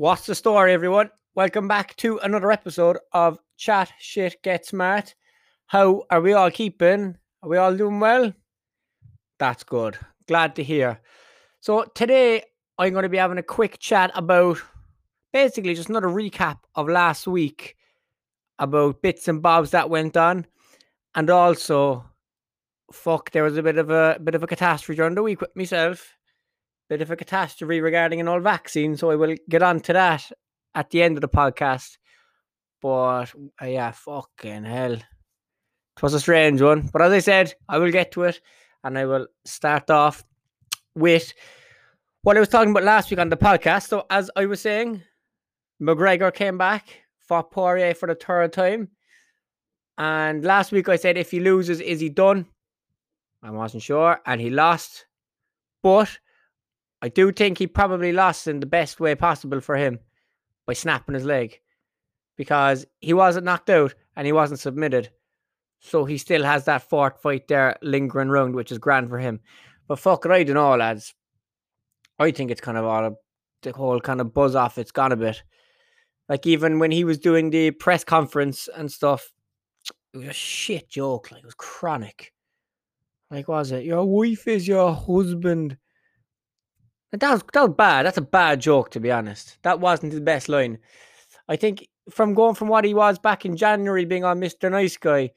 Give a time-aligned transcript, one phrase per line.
[0.00, 1.10] What's the story, everyone?
[1.34, 5.14] Welcome back to another episode of Chat Shit Get Smart.
[5.66, 7.18] How are we all keeping?
[7.42, 8.32] Are we all doing well?
[9.38, 9.98] That's good.
[10.26, 11.02] Glad to hear.
[11.60, 12.44] So, today
[12.78, 14.62] I'm going to be having a quick chat about
[15.34, 17.76] basically just another recap of last week
[18.58, 20.46] about bits and bobs that went on,
[21.14, 22.06] and also,
[22.90, 25.54] fuck, there was a bit of a bit of a catastrophe during the week with
[25.54, 26.16] myself
[26.90, 30.30] bit of a catastrophe regarding an old vaccine, so I will get on to that
[30.74, 31.98] at the end of the podcast.
[32.82, 34.94] But uh, yeah, fucking hell.
[34.94, 36.90] It was a strange one.
[36.92, 38.40] But as I said, I will get to it
[38.82, 40.24] and I will start off
[40.96, 41.32] with
[42.22, 43.86] what I was talking about last week on the podcast.
[43.86, 45.00] So, as I was saying,
[45.80, 48.88] McGregor came back, fought Poirier for the third time.
[49.96, 52.46] And last week I said if he loses, is he done?
[53.44, 54.20] I wasn't sure.
[54.26, 55.06] And he lost.
[55.84, 56.18] But
[57.02, 60.00] I do think he probably lost in the best way possible for him
[60.66, 61.60] by snapping his leg
[62.36, 65.10] because he wasn't knocked out and he wasn't submitted.
[65.80, 69.40] So he still has that fourth fight there lingering around, which is grand for him.
[69.88, 71.14] But fuck it, I don't know, lads.
[72.18, 73.12] I think it's kind of all a,
[73.62, 75.42] the whole kind of buzz off it's gone a bit.
[76.28, 79.32] Like even when he was doing the press conference and stuff,
[80.12, 81.32] it was a shit joke.
[81.32, 82.32] Like it was chronic.
[83.30, 83.84] Like was it?
[83.84, 85.78] Your wife is your husband.
[87.12, 88.06] That was that was bad.
[88.06, 89.58] That's a bad joke, to be honest.
[89.62, 90.78] That wasn't his best line.
[91.48, 94.70] I think from going from what he was back in January, being on Mr.
[94.70, 95.30] Nice Guy,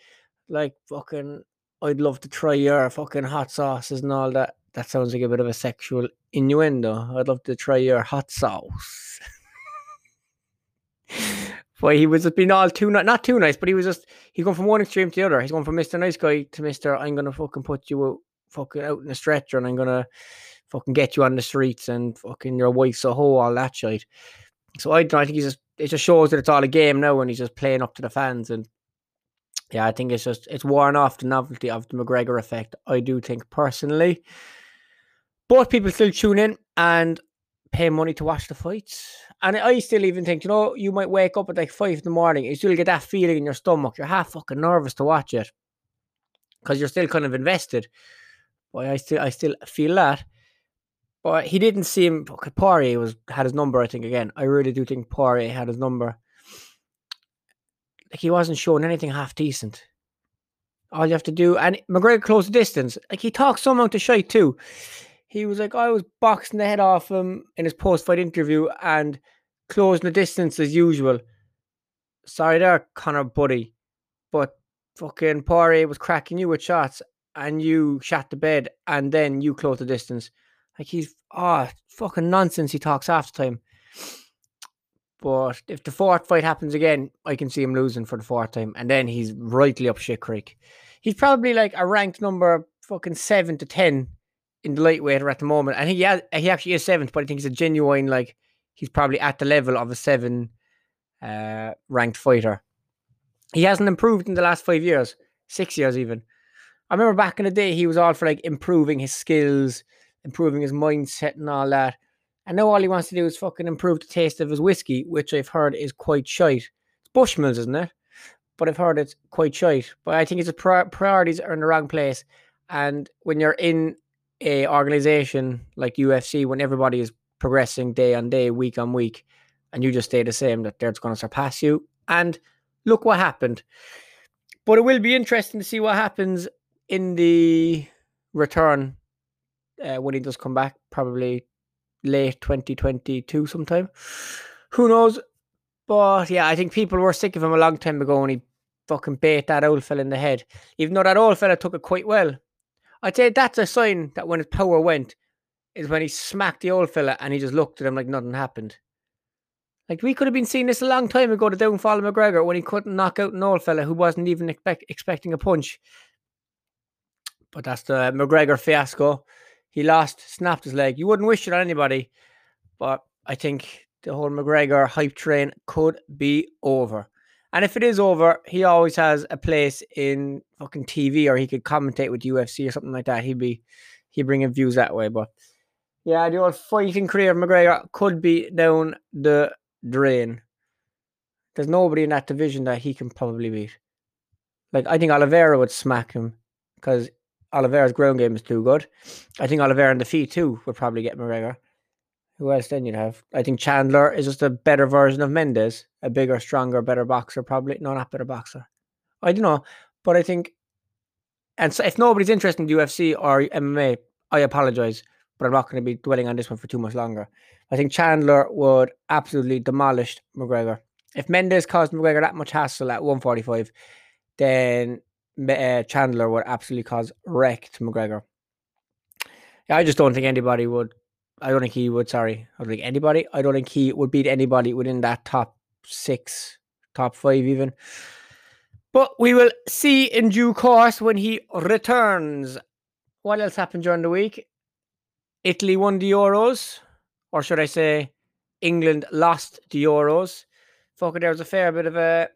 [0.49, 1.43] like fucking,
[1.81, 4.55] I'd love to try your fucking hot sauces and all that.
[4.73, 7.17] That sounds like a bit of a sexual innuendo.
[7.17, 9.19] I'd love to try your hot sauce.
[11.81, 14.05] but he was just being all too not not too nice, but he was just
[14.31, 15.41] he's going from one extreme to the other.
[15.41, 15.99] He's going from Mr.
[15.99, 16.99] Nice Guy to Mr.
[16.99, 18.17] I'm gonna fucking put you out,
[18.49, 20.05] fucking out in a stretcher and I'm gonna
[20.73, 24.05] fucking get you on the streets and fucking your wife's a hoe, all that shit.
[24.79, 27.21] So I I think he's just it just shows that it's all a game now
[27.21, 28.67] and he's just playing up to the fans and
[29.71, 32.75] yeah, I think it's just it's worn off the novelty of the McGregor effect.
[32.85, 34.23] I do think personally.
[35.47, 37.19] But people still tune in and
[37.71, 39.15] pay money to watch the fights.
[39.41, 42.03] And I still even think, you know, you might wake up at like five in
[42.03, 43.97] the morning, you still get that feeling in your stomach.
[43.97, 45.51] You're half fucking nervous to watch it.
[46.61, 47.87] Because you're still kind of invested.
[48.71, 50.23] But I still I still feel that.
[51.23, 52.25] But he didn't seem.
[52.25, 53.81] Poirier was had his number.
[53.81, 54.31] I think again.
[54.35, 56.17] I really do think Poirier had his number.
[58.11, 59.83] Like he wasn't showing anything half decent.
[60.91, 62.97] All you have to do, and McGregor closed the distance.
[63.09, 64.57] Like he talked some amount to shite too.
[65.27, 69.19] He was like, I was boxing the head off him in his post-fight interview and
[69.67, 71.17] closing the distance as usual.
[72.27, 73.73] Sorry there, Conor Buddy,
[74.31, 74.55] but
[74.97, 77.01] fucking Poirier was cracking you with shots,
[77.35, 80.29] and you shot the bed, and then you closed the distance.
[80.77, 82.71] Like he's ah oh, fucking nonsense.
[82.71, 83.59] He talks half the time.
[85.21, 88.51] But if the fourth fight happens again, I can see him losing for the fourth
[88.51, 90.57] time, and then he's rightly up shit creek.
[90.99, 94.09] He's probably like a ranked number fucking seven to ten
[94.63, 97.25] in the lightweight at the moment, and he has, he actually is seventh, but I
[97.25, 98.35] think he's a genuine like
[98.73, 100.49] he's probably at the level of a seven
[101.21, 102.61] uh, ranked fighter.
[103.53, 105.15] He hasn't improved in the last five years,
[105.47, 106.23] six years even.
[106.89, 109.83] I remember back in the day, he was all for like improving his skills,
[110.25, 111.95] improving his mindset and all that.
[112.45, 115.05] And now all he wants to do is fucking improve the taste of his whiskey,
[115.07, 116.69] which I've heard is quite shite.
[117.01, 117.89] It's Bushmills, isn't it?
[118.57, 119.93] But I've heard it's quite shite.
[120.03, 122.25] But I think his priorities are in the wrong place.
[122.69, 123.95] And when you're in
[124.41, 129.25] a organization like UFC, when everybody is progressing day on day, week on week,
[129.71, 131.87] and you just stay the same, that they're going to surpass you.
[132.07, 132.37] And
[132.85, 133.63] look what happened.
[134.65, 136.47] But it will be interesting to see what happens
[136.89, 137.87] in the
[138.33, 138.97] return
[139.81, 141.45] uh, when he does come back, probably
[142.03, 143.89] late 2022 sometime.
[144.71, 145.19] Who knows?
[145.87, 148.41] But yeah, I think people were sick of him a long time ago when he
[148.87, 150.43] fucking bait that old fella in the head.
[150.77, 152.35] Even though that old fella took it quite well.
[153.01, 155.15] I'd say that's a sign that when his power went,
[155.75, 158.33] is when he smacked the old fella and he just looked at him like nothing
[158.33, 158.77] happened.
[159.89, 162.45] Like we could have been seeing this a long time ago, the downfall of McGregor
[162.45, 165.79] when he couldn't knock out an old fella who wasn't even expect, expecting a punch.
[167.51, 169.25] But that's the McGregor fiasco.
[169.73, 170.99] He lost, snapped his leg.
[170.99, 172.11] You wouldn't wish it on anybody,
[172.77, 177.09] but I think the whole McGregor hype train could be over.
[177.53, 181.47] And if it is over, he always has a place in fucking TV, or he
[181.47, 183.23] could commentate with UFC or something like that.
[183.23, 183.63] He'd be
[184.11, 185.07] he'd bring in views that way.
[185.07, 185.29] But
[186.05, 189.55] yeah, the old fighting career of McGregor could be down the
[189.89, 190.39] drain.
[191.55, 193.75] There's nobody in that division that he can probably beat.
[194.71, 196.35] Like I think Oliveira would smack him
[196.75, 197.09] because
[197.53, 198.87] Oliveira's ground game is too good.
[199.39, 201.55] I think Oliveira in the feet too would probably get McGregor.
[202.39, 203.23] Who else then you'd have?
[203.33, 207.43] I think Chandler is just a better version of Mendes, a bigger, stronger, better boxer,
[207.43, 207.77] probably.
[207.79, 208.67] No, not better boxer.
[209.21, 209.63] I don't know.
[210.03, 210.51] But I think,
[211.57, 213.97] and so if nobody's interested in UFC or MMA,
[214.31, 215.03] I apologize,
[215.37, 217.29] but I'm not going to be dwelling on this one for too much longer.
[217.71, 220.79] I think Chandler would absolutely demolish McGregor.
[221.15, 223.71] If Mendes caused McGregor that much hassle at 145,
[224.37, 225.01] then
[225.39, 228.21] uh, Chandler would absolutely cause wreck to McGregor.
[229.69, 230.93] I just don't think anybody would.
[231.41, 232.09] I don't think he would.
[232.09, 233.25] Sorry, I don't think anybody.
[233.33, 236.57] I don't think he would beat anybody within that top six,
[236.93, 237.73] top five, even.
[238.91, 242.57] But we will see in due course when he returns.
[243.23, 244.47] What else happened during the week?
[245.43, 246.79] Italy won the Euros,
[247.31, 248.11] or should I say,
[248.61, 250.45] England lost the Euros.
[250.95, 252.29] Fuck, there was a fair bit of a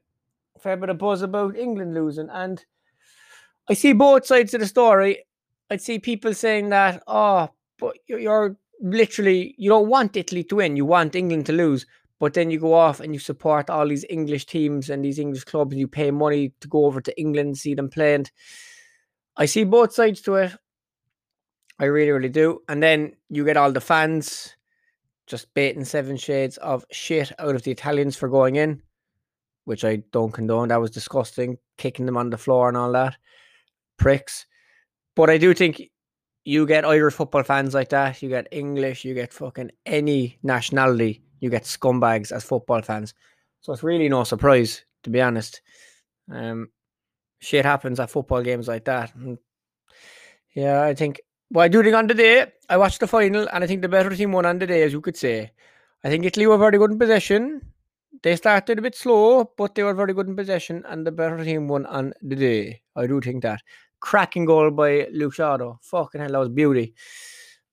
[0.60, 2.66] fair bit of buzz about England losing, and
[3.70, 5.26] I see both sides of the story.
[5.70, 10.78] I'd see people saying that, oh, but you're literally, you don't want Italy to win,
[10.78, 11.86] you want England to lose.
[12.20, 15.44] But then you go off and you support all these English teams and these English
[15.44, 18.16] clubs, and you pay money to go over to England, and see them play.
[18.16, 18.32] And
[19.36, 20.54] I see both sides to it.
[21.78, 22.62] I really, really do.
[22.68, 24.56] And then you get all the fans
[25.28, 28.82] just baiting seven shades of shit out of the Italians for going in,
[29.66, 30.70] which I don't condone.
[30.70, 33.16] That was disgusting, kicking them on the floor and all that.
[33.98, 34.46] Pricks.
[35.16, 35.82] But I do think
[36.44, 38.22] you get Irish football fans like that.
[38.22, 39.04] You get English.
[39.04, 41.22] You get fucking any nationality.
[41.40, 43.14] You get scumbags as football fans.
[43.62, 45.62] So it's really no surprise, to be honest.
[46.32, 46.70] Um,
[47.40, 49.14] shit happens at football games like that.
[49.16, 49.38] And
[50.56, 51.22] yeah, I think.
[51.50, 53.90] Well, I do think on the day I watched the final, and I think the
[53.90, 55.52] better team won on the day, as you could say.
[56.04, 57.62] I think Italy were very good in possession.
[58.24, 61.44] They started a bit slow, but they were very good in possession, and the better
[61.44, 62.82] team won on the day.
[62.96, 63.62] I do think that
[64.00, 65.80] cracking goal by Luke Shadow.
[65.82, 66.94] Fucking hell, that was beauty.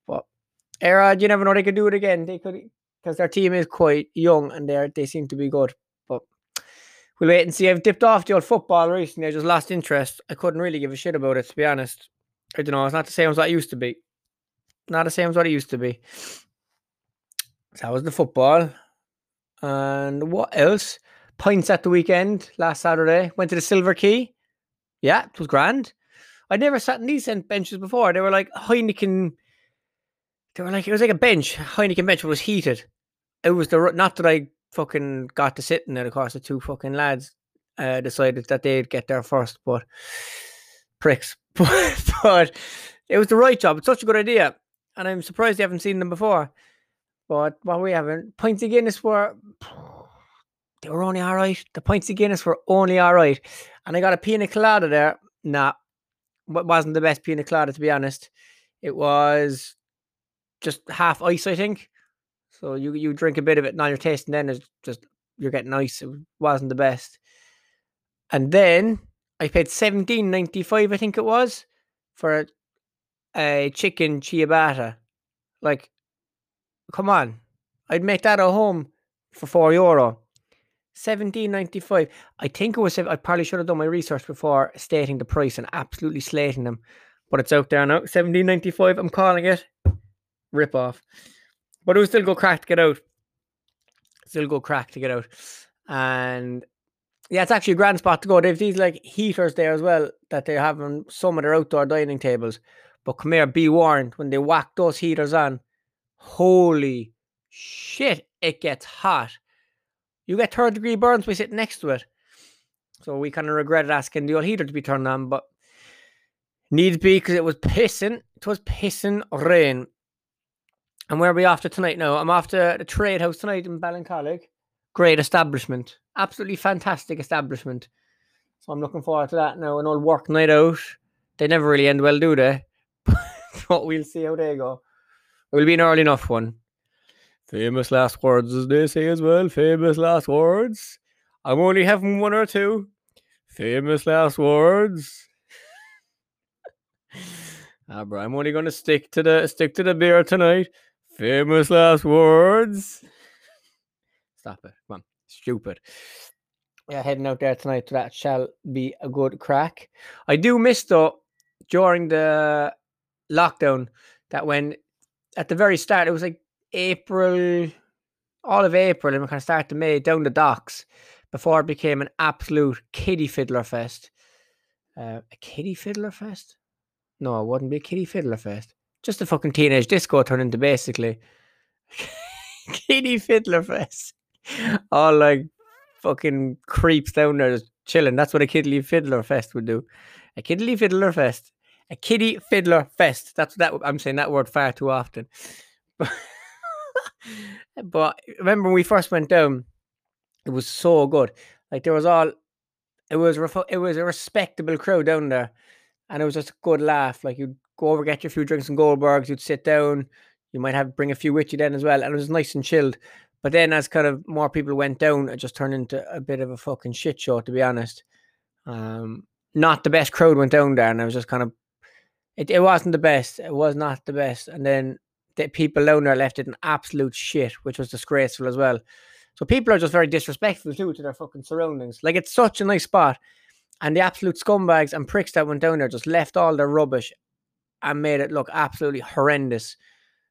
[0.06, 0.24] But
[0.80, 2.26] Era, you never know they could do it again.
[2.26, 2.70] They could
[3.02, 5.74] because their team is quite young and they they seem to be good.
[6.08, 6.22] But
[7.20, 7.68] we'll wait and see.
[7.68, 9.28] I've dipped off the old football recently.
[9.28, 10.20] I just lost interest.
[10.30, 12.08] I couldn't really give a shit about it to be honest.
[12.56, 12.84] I don't know.
[12.84, 13.96] It's not the same as what it used to be.
[14.88, 16.00] Not the same as what it used to be.
[17.74, 18.70] So that was the football.
[19.62, 20.98] And what else?
[21.36, 23.32] Points at the weekend last Saturday.
[23.36, 24.34] Went to the Silver Key.
[25.02, 25.92] Yeah, it was grand.
[26.54, 28.12] I'd never sat in these benches before.
[28.12, 29.32] They were like Heineken.
[30.54, 32.84] They were like it was like a bench, Heineken bench, but it was heated.
[33.42, 36.06] It was the not that I fucking got to sit in it.
[36.06, 37.34] Of course, the two fucking lads
[37.76, 39.84] uh, decided that they'd get there first, but
[41.00, 41.36] pricks.
[41.56, 42.56] But, but
[43.08, 43.78] it was the right job.
[43.78, 44.54] It's such a good idea,
[44.96, 46.52] and I'm surprised you haven't seen them before.
[47.28, 49.34] But what we haven't pints of Guinness were
[50.82, 51.64] they were only all right.
[51.74, 53.40] The pints of Guinness were only all right,
[53.86, 55.18] and I got a pina colada there.
[55.42, 55.72] Nah,
[56.46, 58.30] wasn't the best pina colada to be honest.
[58.82, 59.76] It was
[60.60, 61.90] just half ice, I think.
[62.50, 64.32] So you you drink a bit of it, and now you're tasting.
[64.32, 65.04] Then it's just
[65.36, 66.02] you're getting ice.
[66.02, 66.08] It
[66.38, 67.18] wasn't the best.
[68.30, 68.98] And then
[69.40, 71.66] I paid seventeen ninety five, I think it was,
[72.14, 72.46] for a,
[73.36, 74.96] a chicken ciabatta.
[75.60, 75.90] Like,
[76.92, 77.40] come on,
[77.88, 78.88] I'd make that at home
[79.32, 80.20] for four euro.
[80.96, 82.08] Seventeen ninety five.
[82.38, 82.96] I think it was.
[82.98, 86.78] I probably should have done my research before stating the price and absolutely slating them,
[87.30, 88.04] but it's out there now.
[88.04, 88.96] Seventeen ninety five.
[88.96, 89.66] I'm calling it.
[90.52, 91.02] Rip off.
[91.84, 93.00] But it was still go crack to get out.
[94.26, 95.26] Still go crack to get out,
[95.88, 96.64] and
[97.28, 98.40] yeah, it's actually a grand spot to go.
[98.40, 101.86] They've these like heaters there as well that they have on some of their outdoor
[101.86, 102.60] dining tables.
[103.04, 105.58] But come here, be warned when they whack those heaters on.
[106.16, 107.12] Holy
[107.50, 108.28] shit!
[108.40, 109.32] It gets hot
[110.26, 112.04] you get third degree burns by sitting next to it.
[113.02, 115.44] So we kind of regretted asking the old heater to be turned on, but
[116.70, 118.20] needs be because it was pissing.
[118.36, 119.86] It was pissing rain.
[121.10, 122.16] And where are we after tonight now?
[122.16, 124.40] I'm after the trade house tonight in Ballincollig.
[124.94, 125.98] Great establishment.
[126.16, 127.88] Absolutely fantastic establishment.
[128.60, 129.78] So I'm looking forward to that now.
[129.78, 130.78] An old work night out.
[131.36, 132.64] They never really end well, do they?
[133.68, 134.80] but we'll see how they go.
[135.52, 136.54] It will be an early enough one.
[137.48, 139.48] Famous last words, as they say as well.
[139.48, 140.98] Famous last words.
[141.44, 142.88] I'm only having one or two.
[143.48, 145.28] Famous last words.
[147.88, 150.68] ah, bro, I'm only gonna stick to the stick to the beer tonight.
[151.16, 153.04] Famous last words.
[154.36, 154.72] Stop it.
[154.88, 155.02] Come on.
[155.26, 155.80] Stupid.
[156.90, 157.86] Yeah, heading out there tonight.
[157.88, 159.90] That shall be a good crack.
[160.26, 161.20] I do miss though
[161.70, 162.74] during the
[163.30, 163.88] lockdown
[164.30, 164.74] that when
[165.36, 166.40] at the very start it was like
[166.74, 167.70] April,
[168.42, 170.84] all of April, and we kind of start to May down the docks
[171.32, 174.10] before it became an absolute kiddie fiddler fest.
[174.96, 176.56] Uh, a kiddie fiddler fest?
[177.20, 178.74] No, it wouldn't be a kiddie fiddler fest.
[179.02, 181.18] Just a fucking teenage disco turned into basically
[182.72, 184.14] Kiddie Fiddler Fest.
[184.90, 185.46] All like
[185.96, 188.16] fucking creeps down there just chilling.
[188.16, 189.84] That's what a Kiddie Fiddler Fest would do.
[190.36, 191.52] A Kiddie Fiddler Fest.
[191.90, 193.36] A Kiddie Fiddler Fest.
[193.36, 193.74] That's that.
[193.84, 195.26] I'm saying that word far too often.
[195.98, 196.10] But,
[197.84, 199.64] but remember when we first went down,
[200.46, 201.32] it was so good.
[201.70, 202.32] Like there was all,
[203.10, 205.50] it was it was a respectable crowd down there,
[206.10, 207.24] and it was just a good laugh.
[207.24, 210.06] Like you'd go over get your few drinks and Goldbergs, you'd sit down,
[210.52, 212.54] you might have bring a few with you then as well, and it was nice
[212.54, 212.96] and chilled.
[213.42, 216.40] But then as kind of more people went down, it just turned into a bit
[216.40, 218.04] of a fucking shit show, to be honest.
[218.64, 221.52] Um, not the best crowd went down there, and I was just kind of,
[222.36, 223.40] it, it wasn't the best.
[223.40, 224.98] It was not the best, and then
[225.52, 228.78] people down there left it in absolute shit, which was disgraceful as well.
[229.34, 232.00] So people are just very disrespectful too to their fucking surroundings.
[232.02, 233.18] Like it's such a nice spot.
[233.80, 237.12] And the absolute scumbags and pricks that went down there just left all their rubbish
[237.82, 239.76] and made it look absolutely horrendous.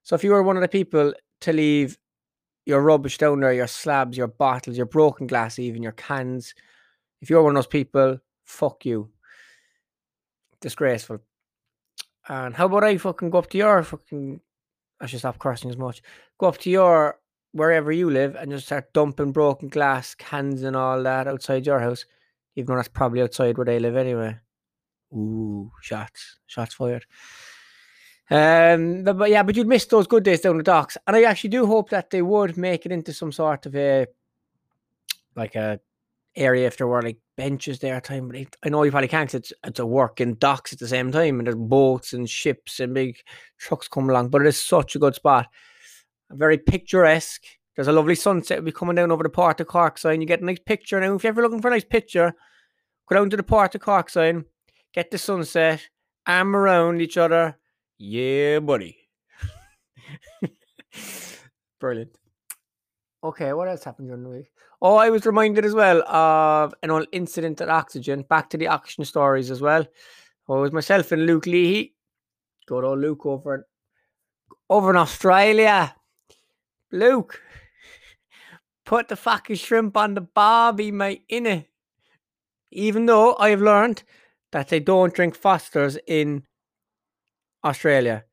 [0.04, 1.98] So if you were one of the people to leave
[2.66, 6.54] your rubbish down there, your slabs, your bottles, your broken glass, even your cans,
[7.22, 9.10] if you're one of those people, fuck you.
[10.62, 11.20] Disgraceful.
[12.30, 14.40] And how about I fucking go up to your fucking
[15.04, 16.02] I should stop cursing as much.
[16.40, 17.20] Go up to your
[17.52, 21.82] wherever you live and just start dumping broken glass, cans, and all that outside your
[21.82, 22.06] house,
[22.56, 24.38] even though that's probably outside where they live anyway.
[25.14, 27.06] Ooh, shots, shots fired.
[28.32, 31.24] Um, but, but yeah, but you'd miss those good days down the docks, and I
[31.24, 34.08] actually do hope that they would make it into some sort of a
[35.36, 35.82] like a
[36.36, 38.28] area if there were like benches there at time.
[38.28, 39.34] But I know you probably can't.
[39.34, 42.94] It's it's a working docks at the same time, and there's boats and ships and
[42.94, 43.18] big
[43.58, 44.30] trucks come along.
[44.30, 45.48] But it is such a good spot
[46.34, 47.44] very picturesque.
[47.76, 50.22] There's a lovely sunset will be coming down over the Port of Cork sign.
[50.22, 51.00] You get a nice picture.
[51.00, 52.34] Now, if you're ever looking for a nice picture,
[53.10, 54.46] go down to the Port of Cork sign,
[54.94, 55.88] get the sunset,
[56.28, 57.58] arm around each other.
[57.98, 58.98] Yeah, buddy.
[61.80, 62.16] Brilliant.
[63.24, 64.52] Okay, what else happened during the week?
[64.82, 68.24] Oh, I was reminded as well of an old incident at Oxygen.
[68.24, 69.88] Back to the Oxygen stories as well.
[70.50, 71.96] Oh, it was myself and Luke Leahy.
[72.68, 73.66] Good old Luke over
[74.70, 75.96] over in Australia.
[76.92, 77.42] Luke,
[78.86, 81.70] put the fucking shrimp on the barbie, mate, in it.
[82.72, 84.04] Even though I have learned
[84.52, 86.44] that they don't drink Fosters in
[87.64, 88.26] Australia.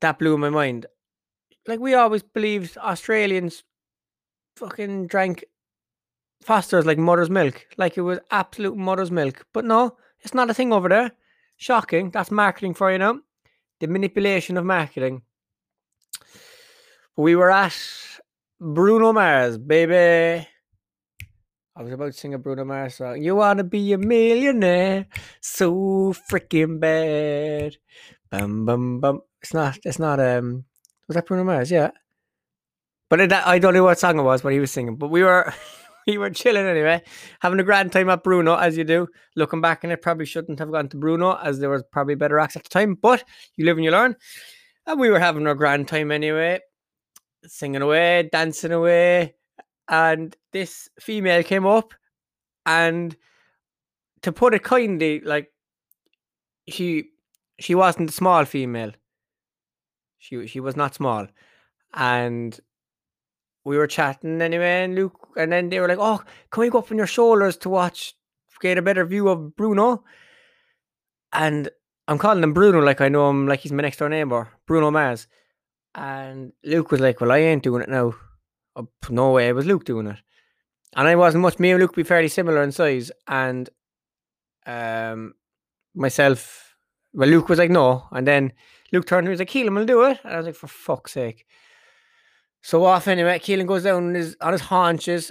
[0.00, 0.86] That blew my mind.
[1.66, 3.64] Like we always believed Australians
[4.56, 5.44] fucking drank
[6.42, 9.46] Fosters like mother's milk, like it was absolute mother's milk.
[9.54, 11.12] But no, it's not a thing over there.
[11.56, 12.10] Shocking.
[12.10, 13.20] That's marketing for you now.
[13.80, 15.22] The manipulation of marketing
[17.16, 17.76] we were at
[18.60, 20.46] Bruno Mars, baby.
[21.76, 23.22] I was about to sing a Bruno Mars song.
[23.22, 25.06] You wanna be a millionaire,
[25.40, 27.76] so freaking bad.
[28.30, 29.20] Bum bum bum.
[29.42, 29.78] It's not.
[29.84, 30.20] It's not.
[30.20, 30.64] Um.
[31.08, 31.70] Was that Bruno Mars?
[31.70, 31.90] Yeah.
[33.10, 34.96] But it, I don't know what song it was, but he was singing.
[34.96, 35.52] But we were.
[36.06, 37.02] we were chilling anyway,
[37.40, 39.08] having a grand time at Bruno, as you do.
[39.36, 42.38] Looking back, and it probably shouldn't have gone to Bruno, as there was probably better
[42.38, 42.94] acts at the time.
[42.94, 43.24] But
[43.56, 44.14] you live and you learn.
[44.86, 46.60] And we were having a grand time anyway
[47.46, 49.34] singing away, dancing away,
[49.88, 51.92] and this female came up,
[52.66, 53.16] and
[54.22, 55.48] to put it kindly, like
[56.68, 57.10] she
[57.60, 58.92] she wasn't a small female.
[60.24, 61.26] She she was not small,
[61.92, 62.58] and
[63.64, 66.78] we were chatting anyway, and Luke, and then they were like, "Oh, can we go
[66.78, 68.14] up on your shoulders to watch,
[68.60, 70.04] get a better view of Bruno?"
[71.34, 71.68] And
[72.08, 74.90] I'm calling him Bruno like I know him, like he's my next door neighbor, Bruno
[74.90, 75.26] Mars.
[75.94, 78.14] And Luke was like, Well, I ain't doing it now.
[78.76, 80.16] Oh, no way, it was Luke doing it.
[80.96, 81.58] And I wasn't much.
[81.58, 83.10] Me and Luke be fairly similar in size.
[83.26, 83.68] And
[84.66, 85.34] um,
[85.94, 86.63] myself,
[87.14, 88.06] well, Luke was like, No.
[88.10, 88.52] And then
[88.92, 90.18] Luke turned to me was like, Keelan will do it.
[90.24, 91.46] And I was like, For fuck's sake.
[92.62, 95.30] So off anyway, Keelan goes down on his, on his haunches.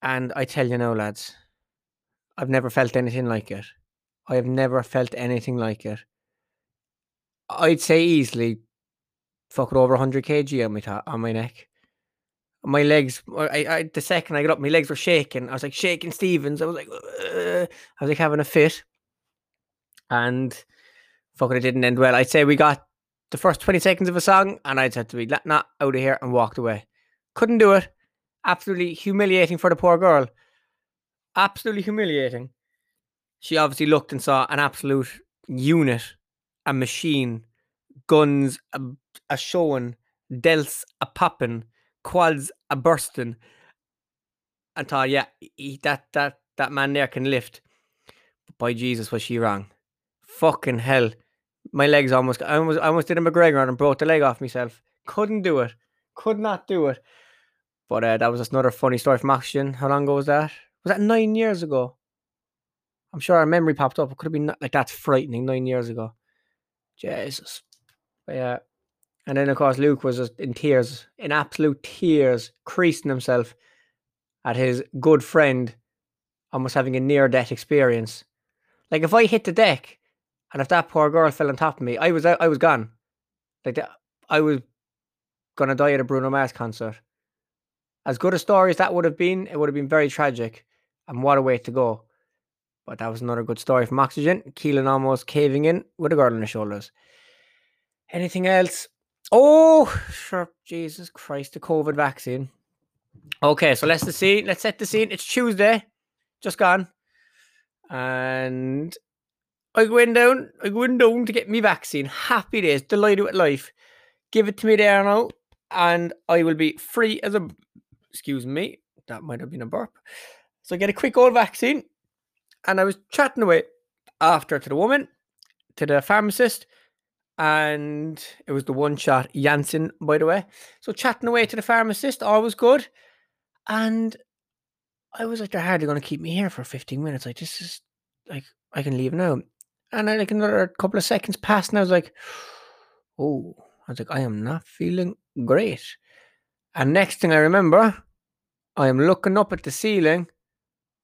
[0.00, 1.34] And I tell you now, lads,
[2.36, 3.64] I've never felt anything like it.
[4.28, 5.98] I have never felt anything like it.
[7.50, 8.58] I'd say easily
[9.50, 11.66] fucking over 100 kg on my ta- on my neck.
[12.62, 15.48] My legs, I, I, the second I got up, my legs were shaking.
[15.48, 16.60] I was like shaking Stevens.
[16.60, 17.68] I was like, Ugh.
[18.00, 18.84] I was like having a fit,
[20.10, 20.52] and
[21.38, 22.14] fucking it didn't end well.
[22.14, 22.86] I'd say we got
[23.30, 25.66] the first 20 seconds of a song, and I just had to be let not
[25.80, 26.86] out of here and walked away.
[27.34, 27.88] Couldn't do it.
[28.44, 30.26] Absolutely humiliating for the poor girl.
[31.36, 32.50] Absolutely humiliating.
[33.40, 36.02] She obviously looked and saw an absolute unit,
[36.66, 37.44] a machine,
[38.06, 38.80] guns, a
[39.30, 39.96] a showing,
[40.32, 41.64] delts a popping,
[42.02, 43.36] quads a bursting.
[44.74, 45.26] And thought, yeah,
[45.56, 47.60] he, that that that man there can lift.
[48.46, 49.66] But by Jesus, was she wrong?
[50.22, 51.10] Fucking hell.
[51.72, 54.40] My legs almost I almost I almost did a McGregor and broke the leg off
[54.40, 54.82] myself.
[55.06, 55.74] Couldn't do it.
[56.14, 56.98] Could not do it.
[57.88, 59.74] But uh, that was just another funny story from oxygen.
[59.74, 60.52] How long ago was that?
[60.84, 61.96] Was that nine years ago?
[63.12, 64.12] I'm sure our memory popped up.
[64.12, 66.12] It could have been like that's frightening nine years ago.
[66.96, 67.62] Jesus.
[68.26, 68.58] But yeah.
[69.26, 73.54] And then of course Luke was just in tears, in absolute tears, creasing himself
[74.44, 75.74] at his good friend
[76.52, 78.24] almost having a near death experience.
[78.90, 79.97] Like if I hit the deck
[80.52, 82.90] and if that poor girl fell on top of me, I was I was gone.
[83.64, 83.90] Like that,
[84.28, 84.60] I was
[85.56, 86.96] gonna die at a Bruno Mars concert.
[88.06, 90.64] As good a story as that would have been, it would have been very tragic.
[91.06, 92.04] And what a way to go.
[92.86, 94.42] But that was another good story from Oxygen.
[94.54, 96.90] Keelan almost caving in with a girl on his shoulders.
[98.10, 98.88] Anything else?
[99.30, 100.50] Oh, sure.
[100.64, 102.50] Jesus Christ, the COVID vaccine.
[103.42, 104.46] Okay, so let's the scene.
[104.46, 105.08] Let's set the scene.
[105.10, 105.84] It's Tuesday,
[106.40, 106.88] just gone,
[107.90, 108.96] and
[109.78, 110.50] I in down.
[110.62, 112.06] I in down to get me vaccine.
[112.06, 113.72] Happy days, delighted with life.
[114.32, 115.30] Give it to me there now,
[115.70, 117.48] and I will be free as a.
[118.10, 119.96] Excuse me, that might have been a burp.
[120.62, 121.84] So I get a quick old vaccine,
[122.66, 123.62] and I was chatting away
[124.20, 125.08] after to the woman,
[125.76, 126.66] to the pharmacist,
[127.38, 130.44] and it was the one shot Janssen, by the way.
[130.80, 132.88] So chatting away to the pharmacist, all was good.
[133.68, 134.16] And
[135.14, 137.26] I was like, they're hardly going to keep me here for 15 minutes.
[137.26, 137.80] Like, this is
[138.28, 139.38] like, I can leave now.
[139.92, 142.12] And I like another couple of seconds passed, and I was like,
[143.18, 143.54] oh,
[143.86, 145.96] I was like, I am not feeling great.
[146.74, 148.02] And next thing I remember,
[148.76, 150.28] I am looking up at the ceiling,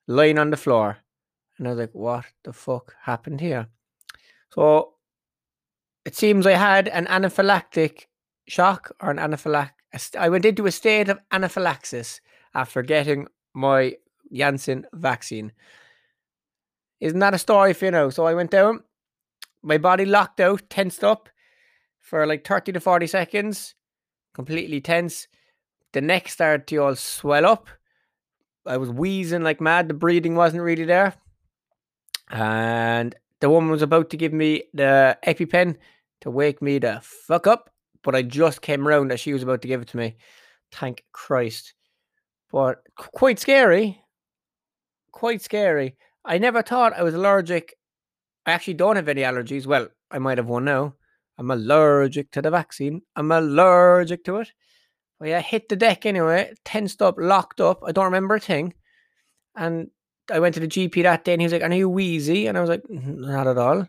[0.06, 0.98] lying on the floor.
[1.58, 3.68] And I was like, what the fuck happened here?
[4.50, 4.94] So
[6.04, 8.06] it seems I had an anaphylactic
[8.46, 9.70] shock or an anaphylactic.
[10.18, 12.20] I went into a state of anaphylaxis
[12.54, 13.94] after getting my
[14.32, 15.52] Janssen vaccine.
[17.00, 18.10] Isn't that a story for you know?
[18.10, 18.82] So I went down,
[19.62, 21.28] my body locked out, tensed up
[22.00, 23.74] for like 30 to 40 seconds,
[24.34, 25.26] completely tense.
[25.92, 27.68] The neck started to all swell up.
[28.66, 29.88] I was wheezing like mad.
[29.88, 31.14] The breathing wasn't really there.
[32.30, 35.76] And the woman was about to give me the EpiPen
[36.22, 37.70] to wake me the fuck up,
[38.02, 40.16] but I just came around as she was about to give it to me.
[40.72, 41.74] Thank Christ.
[42.50, 44.02] But quite scary.
[45.12, 45.96] Quite scary.
[46.24, 47.74] I never thought I was allergic.
[48.46, 49.66] I actually don't have any allergies.
[49.66, 50.94] Well, I might have one now.
[51.38, 53.02] I'm allergic to the vaccine.
[53.16, 54.52] I'm allergic to it.
[55.18, 57.82] But yeah, hit the deck anyway, tensed up, locked up.
[57.86, 58.74] I don't remember a thing.
[59.56, 59.90] And
[60.30, 62.46] I went to the GP that day and he was like, Are you wheezy?
[62.46, 63.86] And I was like, mm-hmm, Not at all.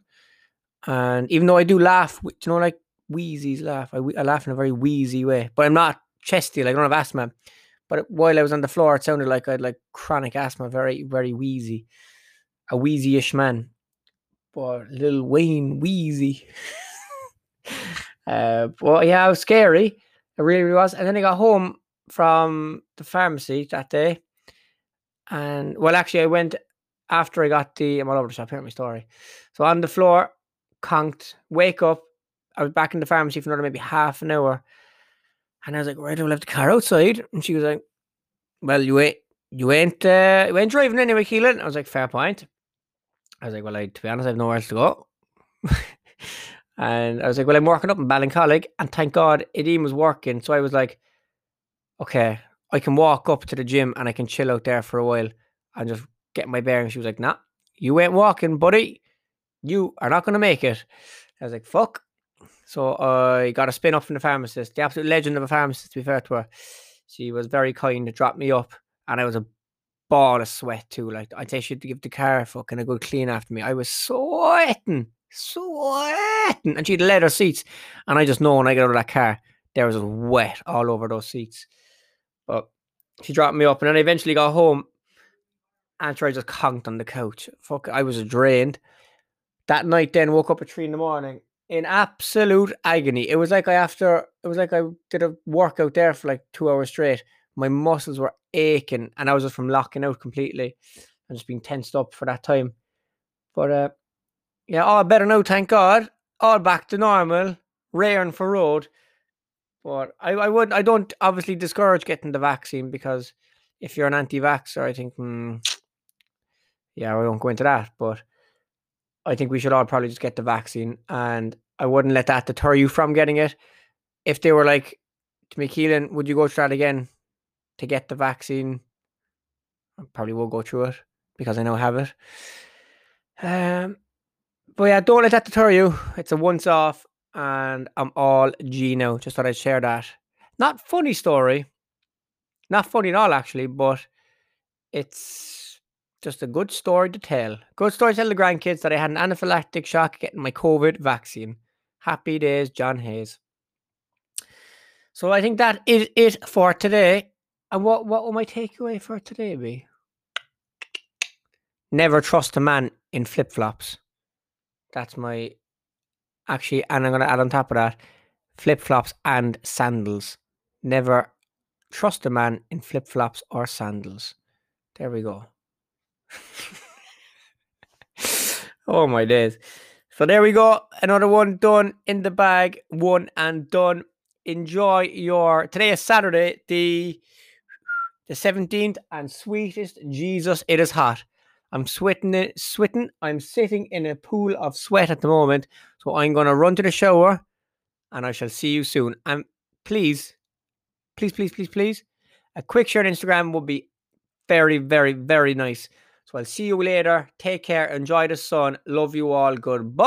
[0.88, 2.78] And even though I do laugh, you know, like
[3.12, 6.76] wheezies laugh, I, I laugh in a very wheezy way, but I'm not chesty, like
[6.76, 7.32] I don't have asthma.
[7.88, 10.70] But while I was on the floor, it sounded like I had like chronic asthma,
[10.70, 11.86] very, very wheezy,
[12.72, 13.70] a wheezy ish man.
[14.54, 16.48] But little Wayne wheezy.
[18.28, 20.02] uh, yeah, it was scary.
[20.38, 20.94] It really, was.
[20.94, 21.76] And then I got home
[22.10, 24.20] from the pharmacy that day.
[25.30, 26.56] And well, actually, I went
[27.10, 29.08] after I got the, I'm all over the shop, hear my story.
[29.54, 30.32] So on the floor,
[30.82, 32.04] conked, wake up.
[32.58, 34.64] I was back in the pharmacy for another maybe half an hour.
[35.66, 37.26] And I was like, where do I left the car outside?
[37.34, 37.82] And she was like,
[38.62, 39.18] Well, you ain't
[39.52, 41.60] you ain't uh, you ain't driving anyway, Keelan.
[41.60, 42.46] I was like, fair point.
[43.42, 45.08] I was like, Well, I to be honest, I have nowhere else to go.
[46.78, 49.94] and I was like, Well, I'm working up in Ballincollig, and thank God Edim was
[49.94, 50.42] working.
[50.42, 51.00] So I was like,
[52.02, 52.40] Okay,
[52.72, 55.06] I can walk up to the gym and I can chill out there for a
[55.06, 55.30] while
[55.76, 56.94] and just get my bearings.
[56.94, 57.36] She was like, Nah,
[57.78, 59.02] you ain't walking, buddy
[59.66, 60.84] you are not going to make it.
[61.42, 62.02] I was like, fuck.
[62.66, 65.92] So I got a spin up from the pharmacist, the absolute legend of a pharmacist,
[65.94, 66.48] to be fair to her.
[67.08, 68.74] She was very kind to drop me up,
[69.08, 69.46] and I was a
[70.10, 71.10] ball of sweat too.
[71.10, 73.62] Like, I'd say she'd give the car fucking a good clean after me.
[73.62, 77.64] I was sweating, sweating, and she had leather seats.
[78.08, 79.40] And I just know when I get out of that car,
[79.74, 81.68] there was wet all over those seats.
[82.48, 82.70] But
[83.24, 84.86] she dropped me up, and then I eventually got home,
[86.00, 87.50] and I just conked on the couch.
[87.62, 88.80] Fuck, I was drained
[89.68, 93.28] that night then woke up at three in the morning in absolute agony.
[93.28, 96.42] It was like I after it was like I did a workout there for like
[96.54, 97.24] two hours straight.
[97.56, 100.76] My muscles were aching and I was just from locking out completely
[101.30, 102.74] and just being tensed up for that time.
[103.54, 103.90] But uh
[104.68, 106.10] yeah, all better now, thank God.
[106.40, 107.58] All back to normal,
[107.94, 108.88] raring for road.
[109.84, 113.34] But I, I would I don't obviously discourage getting the vaccine because
[113.80, 115.58] if you're an anti-vaxxer, I think hmm,
[116.96, 117.92] yeah, we won't go into that.
[118.00, 118.24] But
[119.26, 122.48] I think we should all probably just get the vaccine, and I wouldn't let that
[122.48, 123.56] deter you from getting it.
[124.26, 125.00] If they were like
[125.52, 127.08] to me, Keelan, would you go through that again
[127.78, 128.82] to get the vaccine?
[130.00, 130.96] I probably will go through it
[131.38, 132.14] because I now have it.
[133.42, 133.98] Um,
[134.76, 135.98] but yeah, don't let that deter you.
[136.18, 139.18] It's a once off, and I'm all G now.
[139.18, 140.06] Just thought I'd share that.
[140.60, 141.66] Not funny story.
[142.70, 144.06] Not funny at all, actually, but
[144.92, 145.80] it's
[146.22, 147.58] just a good story to tell.
[147.76, 151.00] Good story to tell the grandkids that I had an anaphylactic shock getting my COVID
[151.00, 151.58] vaccine.
[152.00, 153.40] Happy days, John Hayes.
[155.14, 157.32] So I think that is it for today.
[157.76, 159.86] And what, what will my takeaway for today be?
[161.92, 163.98] Never trust a man in flip flops.
[164.94, 165.56] That's my
[166.48, 168.00] actually, and I'm to add on top of that
[168.58, 170.38] flip flops and sandals.
[170.84, 171.34] Never
[171.92, 174.36] trust a man in flip flops or sandals.
[174.98, 175.44] There we go.
[178.88, 179.58] oh my days.
[180.12, 180.80] So there we go.
[181.02, 182.80] Another one done in the bag.
[182.88, 184.06] One and done.
[184.46, 187.20] Enjoy your today is Saturday, the
[188.28, 191.24] the 17th, and sweetest Jesus, it is hot.
[191.72, 193.10] I'm sweating it, sweating.
[193.22, 195.68] I'm sitting in a pool of sweat at the moment.
[196.00, 197.42] So I'm gonna run to the shower
[198.12, 199.16] and I shall see you soon.
[199.26, 199.44] And
[199.84, 200.36] please,
[201.18, 202.04] please, please, please, please,
[202.56, 203.90] a quick share on Instagram would be
[204.48, 205.90] very, very, very nice.
[206.26, 207.30] So I'll see you later.
[207.38, 207.86] Take care.
[207.88, 208.78] Enjoy the sun.
[208.88, 209.56] Love you all.
[209.56, 210.06] Goodbye.